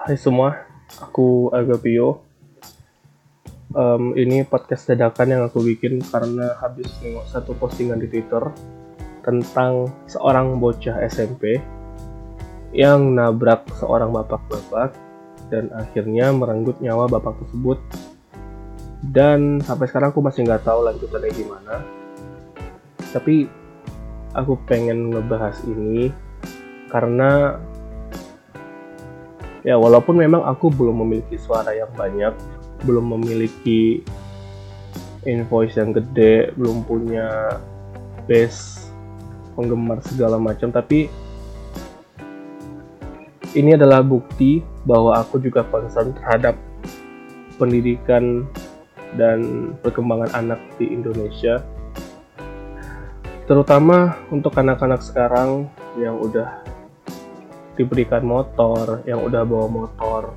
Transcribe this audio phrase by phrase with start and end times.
[0.00, 0.56] Hai semua,
[0.96, 2.24] aku Agapio.
[3.76, 8.48] Um, ini podcast dadakan yang aku bikin karena habis nengok satu postingan di Twitter
[9.20, 11.60] tentang seorang bocah SMP
[12.72, 14.96] yang nabrak seorang bapak-bapak
[15.52, 17.76] dan akhirnya merenggut nyawa bapak tersebut.
[19.04, 21.84] Dan sampai sekarang aku masih nggak tahu lanjutannya gimana.
[23.12, 23.44] Tapi
[24.32, 26.08] aku pengen ngebahas ini
[26.88, 27.60] karena
[29.66, 32.32] ya walaupun memang aku belum memiliki suara yang banyak
[32.84, 34.00] belum memiliki
[35.28, 37.60] invoice yang gede belum punya
[38.24, 38.88] base
[39.52, 41.12] penggemar segala macam tapi
[43.52, 46.54] ini adalah bukti bahwa aku juga concern terhadap
[47.58, 48.46] pendidikan
[49.18, 51.58] dan perkembangan anak di Indonesia.
[53.50, 55.66] Terutama untuk anak-anak sekarang
[55.98, 56.62] yang udah
[57.80, 60.36] diberikan motor, yang udah bawa motor,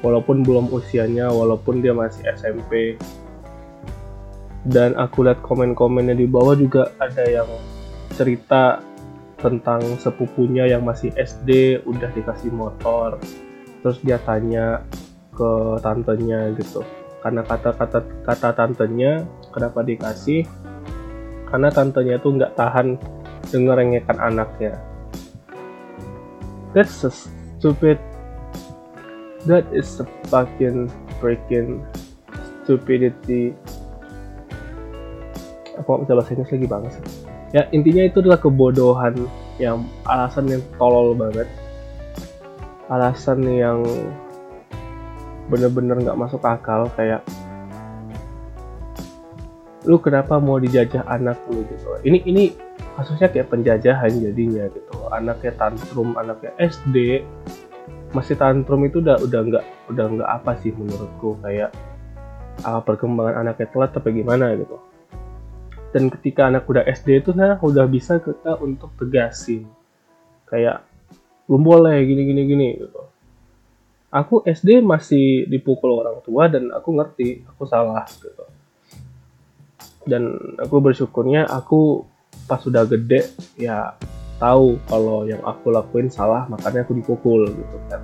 [0.00, 2.94] walaupun belum usianya, walaupun dia masih SMP.
[4.62, 7.50] Dan aku lihat komen-komennya di bawah juga ada yang
[8.14, 8.80] cerita
[9.42, 13.20] tentang sepupunya yang masih SD udah dikasih motor.
[13.84, 14.80] Terus dia tanya
[15.34, 16.80] ke tantenya gitu.
[17.20, 20.48] Karena kata-kata kata tantenya kenapa dikasih?
[21.44, 22.96] Karena tantenya tuh nggak tahan
[23.52, 24.93] denger rengekan anaknya
[26.74, 28.02] That's a stupid.
[29.46, 30.90] That is a fucking
[31.22, 31.86] freaking
[32.66, 33.54] stupidity.
[35.78, 36.92] Apa bisa bahasa Inggris lagi banget?
[37.54, 39.14] Ya intinya itu adalah kebodohan
[39.62, 41.46] yang alasan yang tolol banget.
[42.90, 43.86] Alasan yang
[45.46, 47.20] bener-bener nggak masuk akal kayak
[49.84, 52.44] lu kenapa mau dijajah anak lu gitu ini ini
[52.94, 54.94] kasusnya kayak penjajahan jadinya gitu.
[55.10, 57.26] Anaknya tantrum anaknya SD
[58.14, 61.42] masih tantrum itu udah udah nggak udah nggak apa sih menurutku.
[61.42, 61.74] Kayak
[62.62, 64.78] apa perkembangan anaknya telat tapi gimana gitu.
[65.90, 69.66] Dan ketika anak udah SD itu nah udah bisa kita untuk tegasin.
[70.46, 70.86] Kayak
[71.50, 73.02] belum boleh gini gini gini gitu.
[74.14, 78.46] Aku SD masih dipukul orang tua dan aku ngerti aku salah gitu.
[80.06, 82.13] Dan aku bersyukurnya aku
[82.44, 83.96] pas sudah gede ya
[84.36, 88.02] tahu kalau yang aku lakuin salah makanya aku dipukul gitu kan.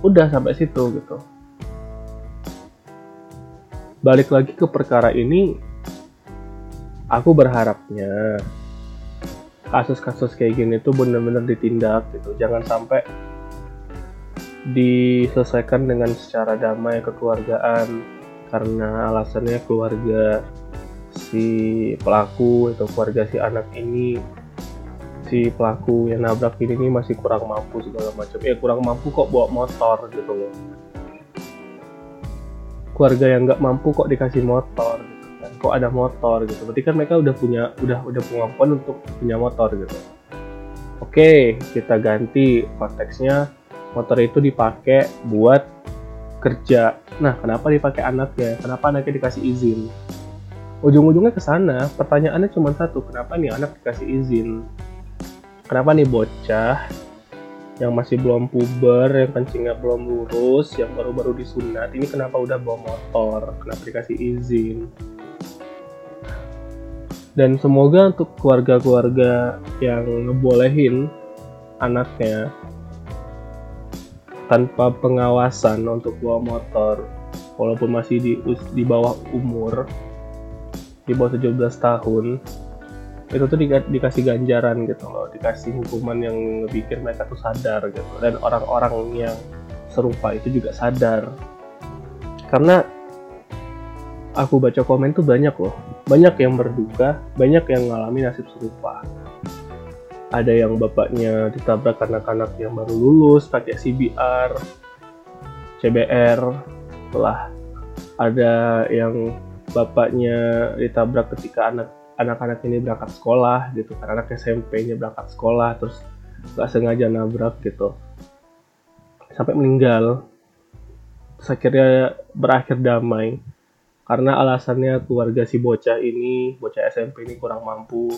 [0.00, 1.16] Udah sampai situ gitu.
[4.00, 5.60] Balik lagi ke perkara ini
[7.10, 8.40] aku berharapnya
[9.68, 12.32] kasus-kasus kayak gini tuh bener-bener ditindak gitu.
[12.40, 13.04] Jangan sampai
[14.72, 17.88] diselesaikan dengan secara damai kekeluargaan
[18.50, 20.44] karena alasannya keluarga
[21.14, 21.46] si
[21.98, 24.18] pelaku atau keluarga si anak ini
[25.30, 28.38] si pelaku yang nabrak ini, ini masih kurang mampu segala macam.
[28.42, 30.52] Ya kurang mampu kok bawa motor gitu loh.
[32.98, 35.50] Keluarga yang nggak mampu kok dikasih motor gitu kan.
[35.62, 36.66] Kok ada motor gitu.
[36.66, 39.98] Berarti kan mereka udah punya udah udah kemampuan untuk punya motor gitu.
[40.98, 43.54] Oke kita ganti konteksnya.
[43.94, 45.62] Motor itu dipakai buat
[46.42, 46.98] kerja.
[47.22, 48.58] Nah kenapa dipakai anaknya?
[48.58, 50.09] Kenapa anaknya dikasih izin
[50.80, 54.64] ujung-ujungnya ke sana pertanyaannya cuma satu kenapa nih anak dikasih izin?
[55.68, 56.88] Kenapa nih bocah
[57.80, 62.92] yang masih belum puber yang kencingnya belum lurus yang baru-baru disunat ini kenapa udah bawa
[62.92, 63.40] motor?
[63.60, 64.88] Kenapa dikasih izin?
[67.36, 71.12] Dan semoga untuk keluarga-keluarga yang ngebolehin
[71.78, 72.50] anaknya
[74.50, 77.06] tanpa pengawasan untuk bawa motor
[77.54, 78.32] walaupun masih di,
[78.74, 79.86] di bawah umur
[81.04, 82.26] di bawah 17 tahun
[83.30, 88.12] itu tuh di, dikasih ganjaran gitu loh dikasih hukuman yang bikin mereka tuh sadar gitu.
[88.18, 89.36] Dan orang-orang yang
[89.86, 91.30] serupa itu juga sadar.
[92.50, 92.82] Karena
[94.34, 95.74] aku baca komen tuh banyak loh.
[96.10, 99.06] Banyak yang berduka banyak yang ngalami nasib serupa.
[100.30, 104.54] Ada yang bapaknya ditabrak anak-anak yang baru lulus pakai CBR
[105.80, 106.40] CBR
[107.08, 107.48] setelah
[108.20, 109.32] ada yang
[109.70, 110.38] bapaknya
[110.76, 111.88] ditabrak ketika anak
[112.20, 114.12] anak-anak ini berangkat sekolah gitu kan.
[114.12, 115.96] Anak SMP-nya berangkat sekolah terus
[116.56, 117.96] nggak sengaja nabrak gitu.
[119.32, 120.28] Sampai meninggal.
[121.40, 121.88] Terus akhirnya
[122.36, 123.40] berakhir damai.
[124.04, 128.10] Karena alasannya keluarga si bocah ini bocah SMP ini kurang mampu.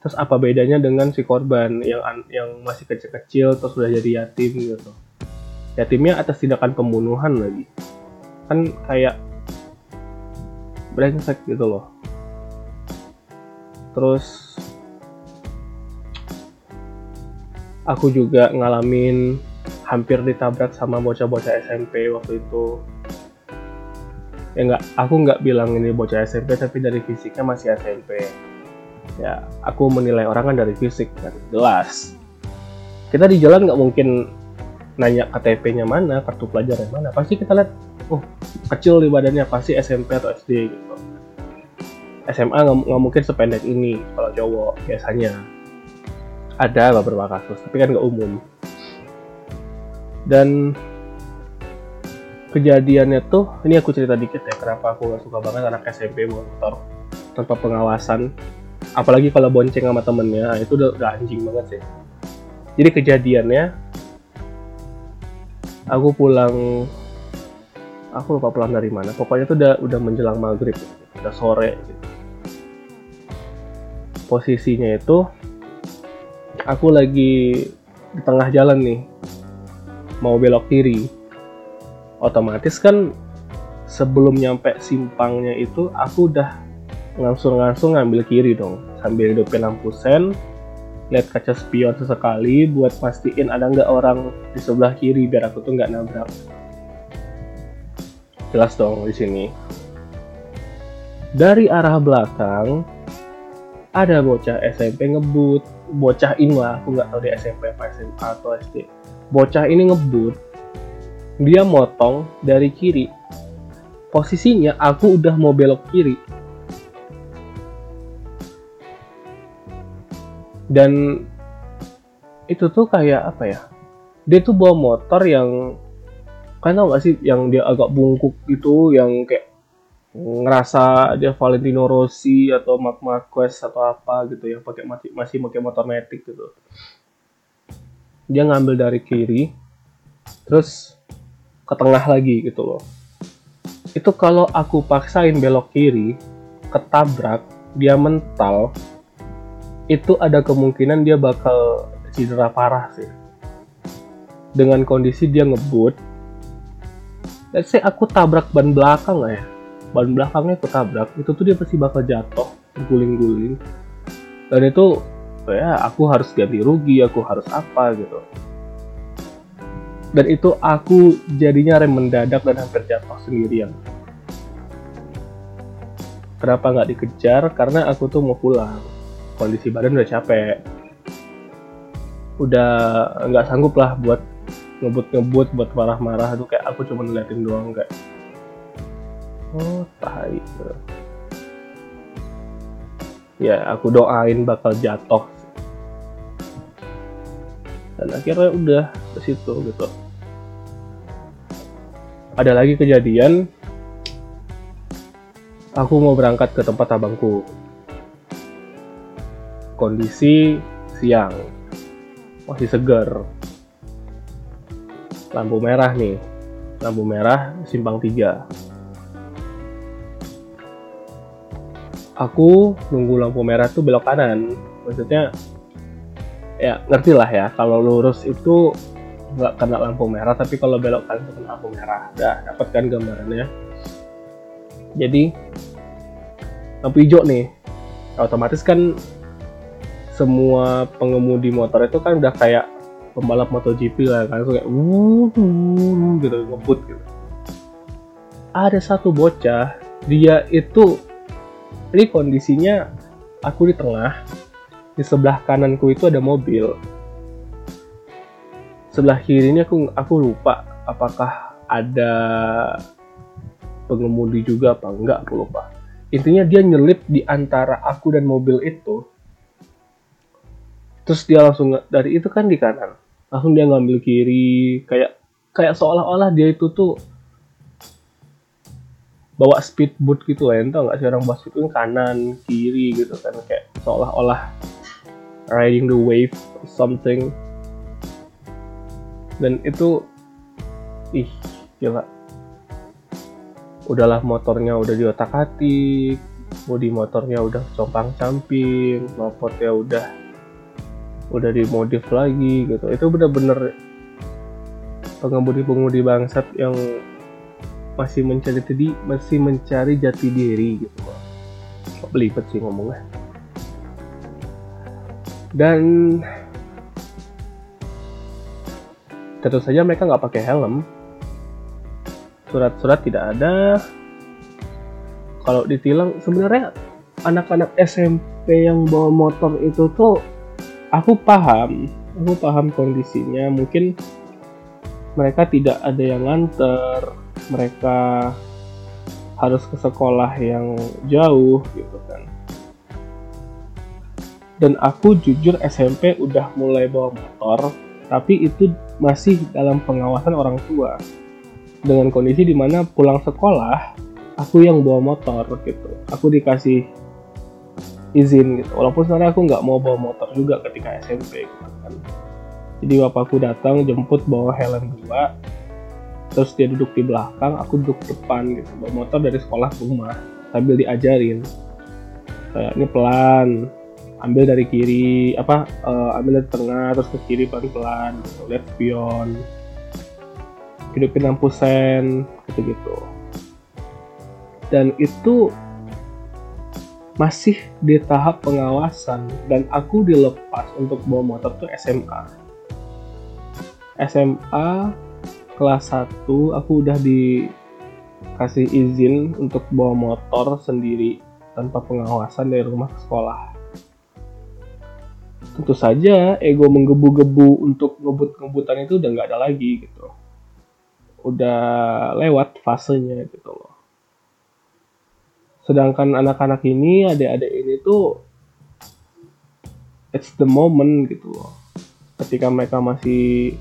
[0.00, 2.00] Terus apa bedanya dengan si korban yang
[2.30, 4.90] yang masih kecil-kecil terus udah jadi yatim gitu?
[5.76, 7.66] Yatimnya atas tindakan pembunuhan lagi.
[8.46, 9.25] Kan kayak
[10.96, 11.92] brengsek gitu loh.
[13.92, 14.56] Terus
[17.84, 19.36] aku juga ngalamin
[19.84, 22.80] hampir ditabrak sama bocah-bocah SMP waktu itu.
[24.56, 28.24] Ya nggak aku nggak bilang ini bocah SMP tapi dari fisiknya masih SMP
[29.20, 32.16] ya aku menilai orang kan dari fisik kan jelas.
[33.12, 34.08] Kita di jalan nggak mungkin
[34.96, 37.08] nanya KTP-nya mana kartu pelajaran mana.
[37.12, 37.70] Pasti kita lihat
[38.10, 38.22] oh
[38.70, 40.94] kecil di badannya pasti SMP atau SD gitu.
[42.26, 45.32] SMA nggak mungkin sependek ini kalau cowok biasanya.
[46.56, 48.40] Ada beberapa kasus tapi kan nggak umum.
[50.26, 50.74] Dan
[52.50, 56.80] kejadiannya tuh ini aku cerita dikit ya kenapa aku gak suka banget anak SMP motor
[57.36, 58.32] tanpa pengawasan.
[58.96, 61.82] Apalagi kalau bonceng sama temennya itu udah, udah anjing banget sih.
[62.80, 63.64] Jadi kejadiannya
[65.86, 66.88] aku pulang
[68.12, 69.10] aku lupa pulang dari mana.
[69.14, 70.76] Pokoknya tuh udah udah menjelang maghrib.
[71.18, 72.04] Udah sore gitu.
[74.26, 75.22] posisinya itu
[76.66, 77.62] aku lagi
[78.10, 79.00] di tengah jalan nih.
[80.18, 81.06] Mau belok kiri.
[82.18, 83.14] Otomatis kan
[83.86, 86.58] sebelum nyampe simpangnya itu aku udah
[87.22, 88.82] langsung-langsung ngambil kiri dong.
[88.98, 90.34] Sambil hidupin lampu sen
[91.06, 95.78] lihat kaca spion sesekali buat pastiin ada nggak orang di sebelah kiri biar aku tuh
[95.78, 96.26] nggak nabrak
[98.56, 99.44] jelas dong di sini
[101.36, 102.80] dari arah belakang
[103.92, 105.60] ada bocah SMP ngebut
[106.00, 108.88] bocah ini lah aku nggak tahu di SMP apa SMA atau SD
[109.28, 110.46] bocah ini ngebut
[111.36, 113.12] dia motong dari kiri.
[114.08, 116.16] Posisinya aku udah mau belok kiri.
[120.66, 121.22] Dan
[122.48, 123.60] itu tuh kayak apa ya?
[124.24, 125.78] Dia tuh bawa motor yang
[126.62, 129.52] kan tau gak sih yang dia agak bungkuk gitu yang kayak
[130.16, 135.60] ngerasa dia Valentino Rossi atau Marc Marquez atau apa gitu yang pakai masih masih pakai
[135.60, 136.56] motor metik gitu.
[138.26, 139.52] Dia ngambil dari kiri,
[140.46, 140.96] terus
[141.66, 142.82] ke tengah lagi gitu loh
[143.96, 146.14] itu kalau aku paksain belok kiri
[146.68, 147.40] ketabrak
[147.74, 148.70] dia mental
[149.88, 153.08] itu ada kemungkinan dia bakal cedera parah sih
[154.52, 155.96] dengan kondisi dia ngebut
[157.56, 159.40] let's say aku tabrak ban belakang ya.
[159.96, 162.52] Ban belakangnya aku tabrak itu tuh dia pasti bakal jatuh
[162.84, 163.56] guling-guling.
[164.52, 165.00] Dan itu
[165.48, 168.20] ya aku harus ganti rugi aku harus apa gitu.
[170.12, 173.72] Dan itu aku jadinya rem mendadak dan hampir jatuh sendirian.
[176.36, 177.42] Kenapa nggak dikejar?
[177.56, 178.84] Karena aku tuh mau pulang.
[179.40, 180.60] Kondisi badan udah capek.
[182.36, 182.72] Udah
[183.32, 184.20] nggak sanggup lah buat
[184.84, 187.90] ngebut-ngebut buat marah-marah tuh kayak aku cuma ngeliatin doang kayak
[189.56, 190.36] oh tai
[193.36, 195.24] ya aku doain bakal jatuh.
[197.96, 198.84] Dan akhirnya udah
[199.16, 199.88] ke situ gitu.
[202.36, 203.48] Ada lagi kejadian.
[205.72, 207.44] Aku mau berangkat ke tempat abangku.
[209.80, 210.60] Kondisi
[211.00, 211.32] siang.
[212.44, 213.24] Masih seger
[215.36, 216.16] lampu merah nih.
[216.80, 218.48] Lampu merah simpang tiga.
[222.16, 224.56] Aku nunggu lampu merah tuh belok kanan.
[224.88, 225.28] Maksudnya
[226.56, 228.72] ya ngerti lah ya kalau lurus itu
[229.36, 232.08] nggak kena lampu merah tapi kalau belok kanan kena lampu merah.
[232.16, 233.46] Udah dapat kan gambarannya.
[234.96, 235.22] Jadi
[236.80, 237.52] lampu hijau nih.
[238.16, 238.96] Otomatis kan
[240.16, 242.64] semua pengemudi motor itu kan udah kayak
[243.16, 244.44] pembalap MotoGP lah kan.
[244.44, 245.32] Kayak wuh,
[246.20, 247.02] gitu ngebut gitu.
[248.52, 251.00] Ada satu bocah dia itu
[251.96, 252.92] ini kondisinya
[253.40, 254.20] aku di tengah
[254.92, 256.76] di sebelah kananku itu ada mobil.
[258.92, 262.12] Sebelah kiri ini aku aku lupa apakah ada
[263.88, 265.72] pengemudi juga apa enggak aku lupa.
[266.12, 269.04] Intinya dia nyelip di antara aku dan mobil itu.
[271.04, 274.82] Terus dia langsung dari itu kan di kanan langsung dia ngambil kiri.
[274.86, 275.18] Kayak
[275.52, 277.00] kayak seolah-olah dia itu tuh
[279.36, 283.34] bawa speedboat gitu lah, entah nggak sih orang bawa speedboat kanan kiri gitu kan.
[283.46, 284.52] Kayak seolah-olah
[285.52, 286.34] riding the wave
[286.66, 287.30] something.
[289.36, 290.00] Dan itu
[291.12, 291.28] ih
[291.78, 292.02] gila.
[293.86, 296.18] Udahlah motornya udah di otak atik
[296.66, 300.04] bodi motornya udah compang camping knalpotnya udah
[301.30, 302.86] udah dimodif lagi gitu.
[302.90, 303.74] Itu bener-bener
[305.18, 306.74] pengemudi-pengemudi bangsat yang
[307.96, 311.00] masih mencari tadi masih mencari jati diri gitu.
[312.04, 313.02] Kok belibet sih ngomongnya.
[315.56, 315.80] Dan
[319.40, 320.84] tentu saja mereka nggak pakai helm.
[322.52, 323.80] Surat-surat tidak ada.
[325.46, 326.74] Kalau ditilang sebenarnya
[327.24, 330.20] anak-anak SMP yang bawa motor itu tuh
[330.90, 333.52] aku paham aku paham kondisinya.
[333.52, 333.92] Mungkin
[335.16, 337.12] mereka tidak ada yang nganter
[337.52, 337.96] mereka
[339.36, 340.76] harus ke sekolah yang
[341.08, 342.24] jauh gitu kan.
[344.56, 347.68] Dan aku jujur SMP udah mulai bawa motor
[348.08, 350.96] tapi itu masih dalam pengawasan orang tua.
[351.84, 353.94] Dengan kondisi di mana pulang sekolah
[354.40, 355.92] aku yang bawa motor gitu.
[356.08, 356.88] Aku dikasih
[358.16, 358.72] izin gitu.
[358.72, 361.92] Walaupun sebenarnya aku nggak mau bawa motor juga ketika SMP gitu kan.
[362.80, 365.36] Jadi bapakku datang jemput bawa helm dua.
[366.32, 368.72] Terus dia duduk di belakang aku duduk depan gitu.
[368.80, 370.16] Bawa motor dari sekolah ke rumah
[370.50, 371.44] sambil diajarin.
[372.56, 373.48] Kayak ini pelan.
[374.16, 378.42] Ambil dari kiri apa uh, ambil dari tengah terus ke kiri pelan pelan gitu.
[378.48, 379.28] lihat spion
[380.96, 382.96] hidupin lampu sen gitu gitu
[384.72, 385.52] dan itu
[387.16, 392.28] masih di tahap pengawasan dan aku dilepas untuk bawa motor tuh SMA.
[393.96, 394.92] SMA
[395.56, 396.28] kelas 1
[396.60, 401.24] aku udah dikasih izin untuk bawa motor sendiri
[401.56, 403.40] tanpa pengawasan dari rumah ke sekolah.
[405.56, 410.12] Tentu saja ego menggebu-gebu untuk ngebut-ngebutan itu udah nggak ada lagi gitu.
[411.24, 411.64] Udah
[412.20, 413.65] lewat fasenya gitu loh
[415.66, 418.22] sedangkan anak-anak ini adik-adik ini tuh
[420.14, 421.52] it's the moment gitu loh.
[422.22, 423.58] Ketika mereka masih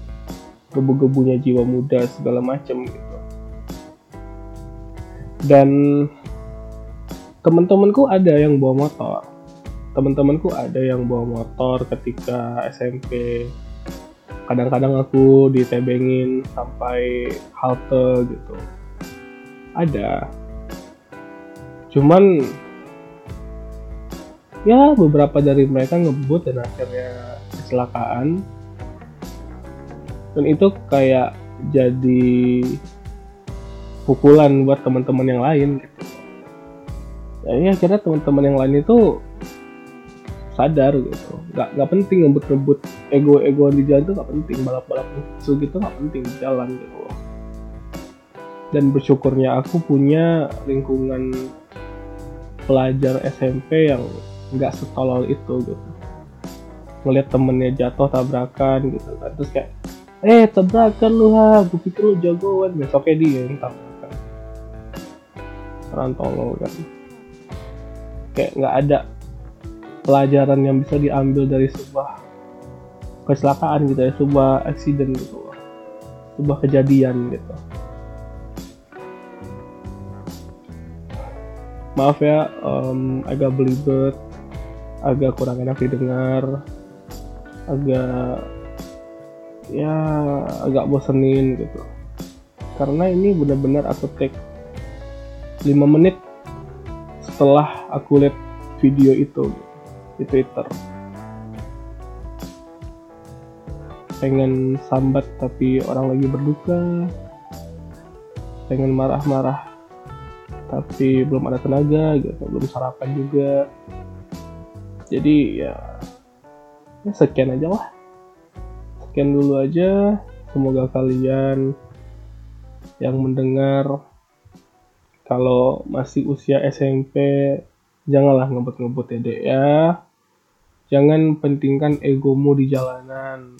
[0.72, 3.18] gebu-gebunya jiwa muda segala macam gitu.
[5.46, 5.70] Dan
[7.44, 9.26] teman-temanku ada yang bawa motor.
[9.98, 13.44] Teman-temanku ada yang bawa motor ketika SMP
[14.46, 18.56] kadang-kadang aku ditebengin sampai halte gitu.
[19.76, 20.30] Ada
[21.96, 22.44] cuman
[24.68, 28.44] ya beberapa dari mereka ngebut dan akhirnya kecelakaan.
[30.36, 31.32] Dan itu kayak
[31.72, 32.68] jadi
[34.04, 36.04] pukulan buat teman-teman yang lain gitu.
[37.46, 39.24] Ya, akhirnya teman-teman yang lain itu
[40.60, 41.40] sadar gitu.
[41.56, 42.80] Nggak nggak penting ngebut-ngebut
[43.16, 47.00] ego-egoan di jalan itu nggak penting balap-balap itu gitu nggak penting di jalan gitu.
[48.74, 51.32] Dan bersyukurnya aku punya lingkungan
[52.65, 54.01] pelajar SMP yang
[54.53, 55.89] nggak setolol itu gitu.
[57.05, 59.10] Ngeliat temennya jatuh tabrakan gitu.
[59.22, 59.69] Kan terus kayak
[60.25, 62.74] eh tabrakan lu ha gue pikir lu jagoan.
[62.77, 64.12] Besoknya dia yang tabrakan.
[65.93, 66.74] Orang tolol kan
[68.36, 68.98] kayak nggak ada
[70.03, 72.19] pelajaran yang bisa diambil dari sebuah
[73.25, 75.39] kecelakaan gitu ya sebuah accident gitu.
[76.36, 77.75] Sebuah kejadian gitu
[81.96, 84.16] maaf ya um, agak belibet
[85.00, 86.64] agak kurang enak didengar
[87.66, 88.46] agak
[89.72, 89.94] ya
[90.66, 91.82] agak bosenin gitu.
[92.75, 94.36] Karena ini benar-benar aku take
[95.64, 96.20] 5 menit
[97.24, 98.36] setelah aku lihat
[98.84, 99.50] video itu
[100.20, 100.68] di Twitter.
[104.20, 106.80] Pengen sambat tapi orang lagi berduka
[108.66, 109.75] pengen marah-marah
[110.69, 112.43] tapi belum ada tenaga gitu.
[112.45, 113.53] Belum sarapan juga.
[115.05, 115.75] Jadi ya,
[117.05, 117.86] ya sekian aja lah.
[119.05, 120.19] Sekian dulu aja.
[120.55, 121.75] Semoga kalian
[123.03, 124.07] yang mendengar
[125.27, 127.19] kalau masih usia SMP
[128.07, 129.69] janganlah ngebut-ngebut ya dek ya.
[130.86, 133.57] Jangan pentingkan egomu di jalanan.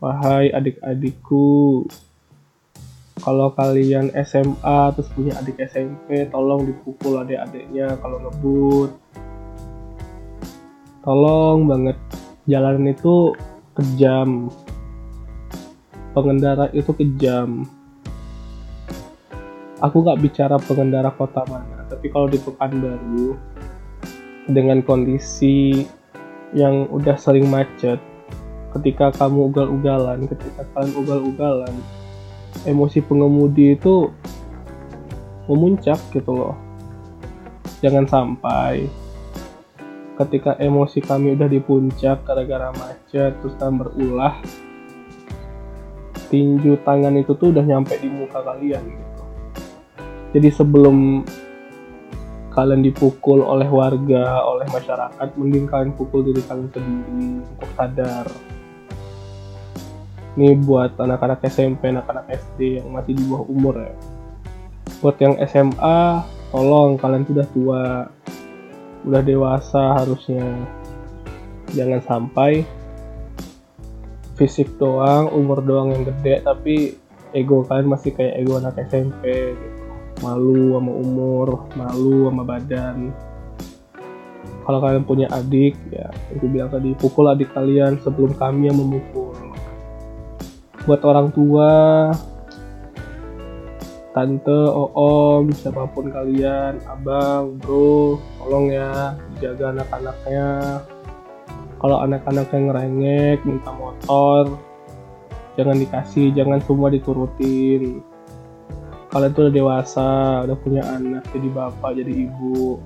[0.00, 1.84] Wahai adik-adikku
[3.20, 8.90] kalau kalian SMA terus punya adik SMP tolong dipukul adik-adiknya kalau ngebut.
[11.04, 11.96] Tolong banget.
[12.48, 13.36] Jalan itu
[13.76, 14.48] kejam.
[16.16, 17.68] Pengendara itu kejam.
[19.80, 23.34] Aku nggak bicara pengendara kota mana tapi kalau di Pekanbaru
[24.46, 25.82] dengan kondisi
[26.54, 27.98] yang udah sering macet
[28.78, 31.74] ketika kamu ugal-ugalan ketika kalian ugal-ugalan
[32.64, 34.10] emosi pengemudi itu
[35.50, 36.56] memuncak gitu loh.
[37.80, 38.86] Jangan sampai
[40.20, 44.36] ketika emosi kami udah di puncak gara-gara macet terus kan berulah
[46.28, 49.22] tinju tangan itu tuh udah nyampe di muka kalian gitu.
[50.30, 51.26] Jadi sebelum
[52.54, 58.26] kalian dipukul oleh warga oleh masyarakat mending kalian pukul diri kalian sendiri untuk sadar
[60.40, 63.92] ini buat anak-anak SMP anak-anak SD yang masih di bawah umur ya.
[65.04, 66.00] Buat yang SMA
[66.48, 68.08] tolong kalian sudah tua.
[69.04, 70.64] Udah dewasa harusnya.
[71.76, 72.64] Jangan sampai
[74.40, 76.96] fisik doang umur doang yang gede tapi
[77.36, 79.76] ego kalian masih kayak ego anak SMP gitu.
[80.24, 83.12] malu sama umur malu sama badan.
[84.64, 89.29] Kalau kalian punya adik ya aku bilang tadi pukul adik kalian sebelum kami yang memukul
[90.90, 91.70] buat orang tua
[94.10, 100.82] tante, om, siapa pun kalian, abang, bro, tolong ya jaga anak-anaknya.
[101.78, 104.58] Kalau anak-anak yang ngerengek, minta motor,
[105.54, 108.02] jangan dikasih, jangan semua diturutin.
[109.14, 110.10] Kalian tuh udah dewasa,
[110.42, 112.82] udah punya anak, jadi bapak, jadi ibu.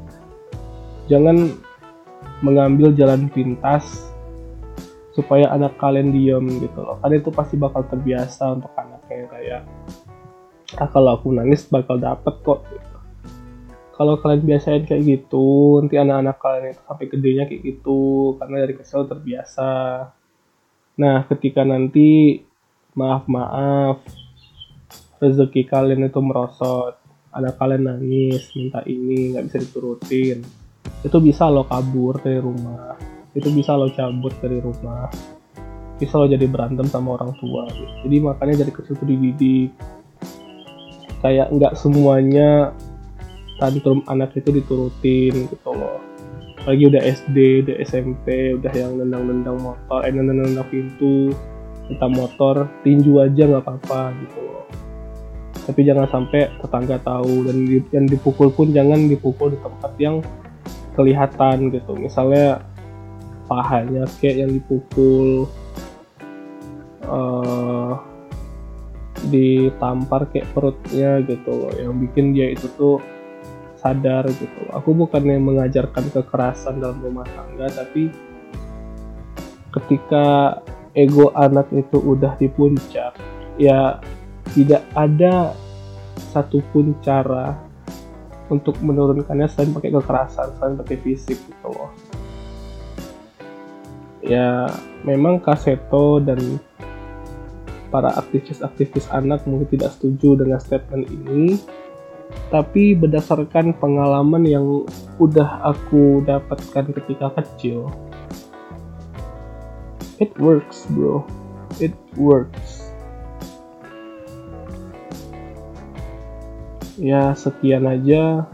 [1.09, 1.57] Jangan
[2.45, 4.13] mengambil jalan pintas
[5.15, 6.99] supaya anak kalian diem gitu loh.
[6.99, 9.63] Karena itu pasti bakal terbiasa untuk anaknya kayak
[10.75, 12.61] ah kalau aku nangis bakal dapet kok.
[12.69, 12.93] Gitu.
[13.95, 18.75] kalau kalian biasain kayak gitu nanti anak-anak kalian itu sampai gedenya kayak gitu karena dari
[18.75, 19.71] kecil terbiasa.
[20.99, 22.43] Nah ketika nanti
[22.99, 24.03] maaf maaf
[25.23, 26.99] rezeki kalian itu merosot
[27.35, 30.39] anak kalian nangis minta ini nggak bisa diturutin
[31.03, 35.11] itu bisa lo kabur dari rumah itu bisa lo cabut dari rumah
[35.99, 37.95] bisa lo jadi berantem sama orang tua gitu.
[38.07, 39.71] jadi makanya dari kecil tuh dididik
[41.23, 42.75] kayak nggak semuanya
[43.59, 46.15] tantrum anak itu diturutin gitu loh
[46.65, 47.37] lagi udah SD,
[47.69, 51.37] udah SMP, udah yang nendang-nendang motor, eh nendang-nendang pintu,
[51.93, 54.65] kita motor, tinju aja nggak apa-apa gitu loh.
[55.65, 57.57] Tapi jangan sampai tetangga tahu dan
[57.93, 60.25] yang dipukul pun jangan dipukul di tempat yang
[60.97, 61.93] kelihatan gitu.
[61.97, 62.65] Misalnya
[63.45, 65.49] pahanya kayak yang dipukul
[67.05, 68.01] uh,
[69.29, 73.01] ditampar kayak perutnya gitu loh yang bikin dia itu tuh
[73.81, 74.81] sadar gitu loh.
[74.81, 78.09] aku bukannya mengajarkan kekerasan dalam rumah tangga tapi
[79.73, 80.61] ketika
[80.97, 83.17] ego anak itu udah di puncak
[83.61, 84.01] ya
[84.53, 85.53] tidak ada
[86.33, 87.59] satupun cara
[88.53, 91.91] untuk menurunkannya selain pakai kekerasan selain pakai fisik gitu loh
[94.25, 94.67] ya
[95.05, 96.59] memang Kaseto dan
[97.93, 101.61] para aktivis-aktivis anak mungkin tidak setuju dengan statement ini.
[102.51, 104.89] Tapi berdasarkan pengalaman yang
[105.23, 107.93] udah aku dapatkan ketika kecil
[110.25, 111.27] it works bro.
[111.83, 112.87] It works.
[116.95, 118.47] Ya sekian aja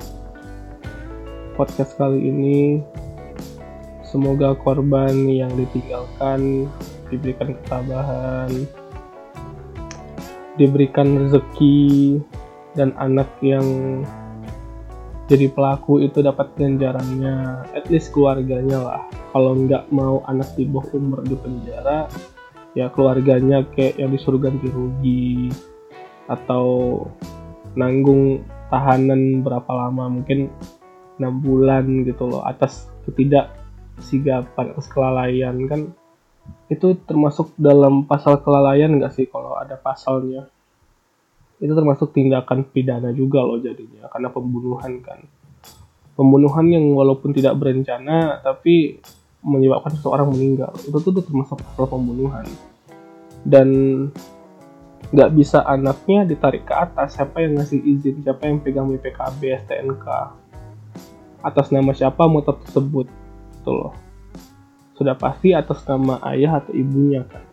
[1.61, 2.81] podcast kali ini
[4.11, 6.67] Semoga korban yang ditinggalkan
[7.15, 8.51] diberikan ketabahan,
[10.59, 12.19] diberikan rezeki,
[12.75, 14.03] dan anak yang
[15.31, 19.03] jadi pelaku itu dapat ganjarannya, at least keluarganya lah.
[19.31, 22.11] Kalau nggak mau anak di bawah umur di penjara,
[22.75, 25.55] ya keluarganya kayak yang disuruh ganti rugi
[26.27, 26.67] atau
[27.79, 28.43] nanggung
[28.75, 30.51] tahanan berapa lama mungkin
[31.23, 33.60] enam bulan gitu loh atas ketidak
[34.01, 35.93] sigapan atas kelalaian kan
[36.71, 40.47] itu termasuk dalam pasal kelalaian nggak sih kalau ada pasalnya?
[41.61, 45.21] Itu termasuk tindakan pidana juga loh jadinya karena pembunuhan kan.
[46.15, 48.99] Pembunuhan yang walaupun tidak berencana tapi
[49.45, 50.73] menyebabkan seseorang meninggal.
[50.81, 52.47] Itu tuh termasuk pasal pembunuhan.
[53.45, 53.69] Dan
[55.11, 57.19] nggak bisa anaknya ditarik ke atas.
[57.19, 58.23] Siapa yang ngasih izin?
[58.25, 60.07] Siapa yang pegang BPKB STNK
[61.41, 63.09] atas nama siapa motor tersebut
[63.71, 63.95] gitu loh.
[64.99, 67.47] Sudah pasti atas nama ayah atau ibunya kan?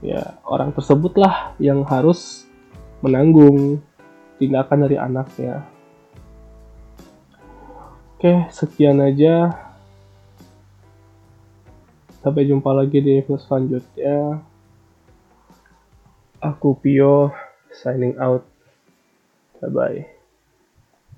[0.00, 2.48] Ya orang tersebutlah yang harus
[3.04, 3.84] menanggung
[4.40, 5.68] tindakan dari anaknya.
[8.16, 9.52] Oke sekian aja.
[12.24, 14.40] Sampai jumpa lagi di episode selanjutnya.
[16.40, 17.28] Aku Pio
[17.68, 18.44] signing out.
[19.60, 20.19] Bye bye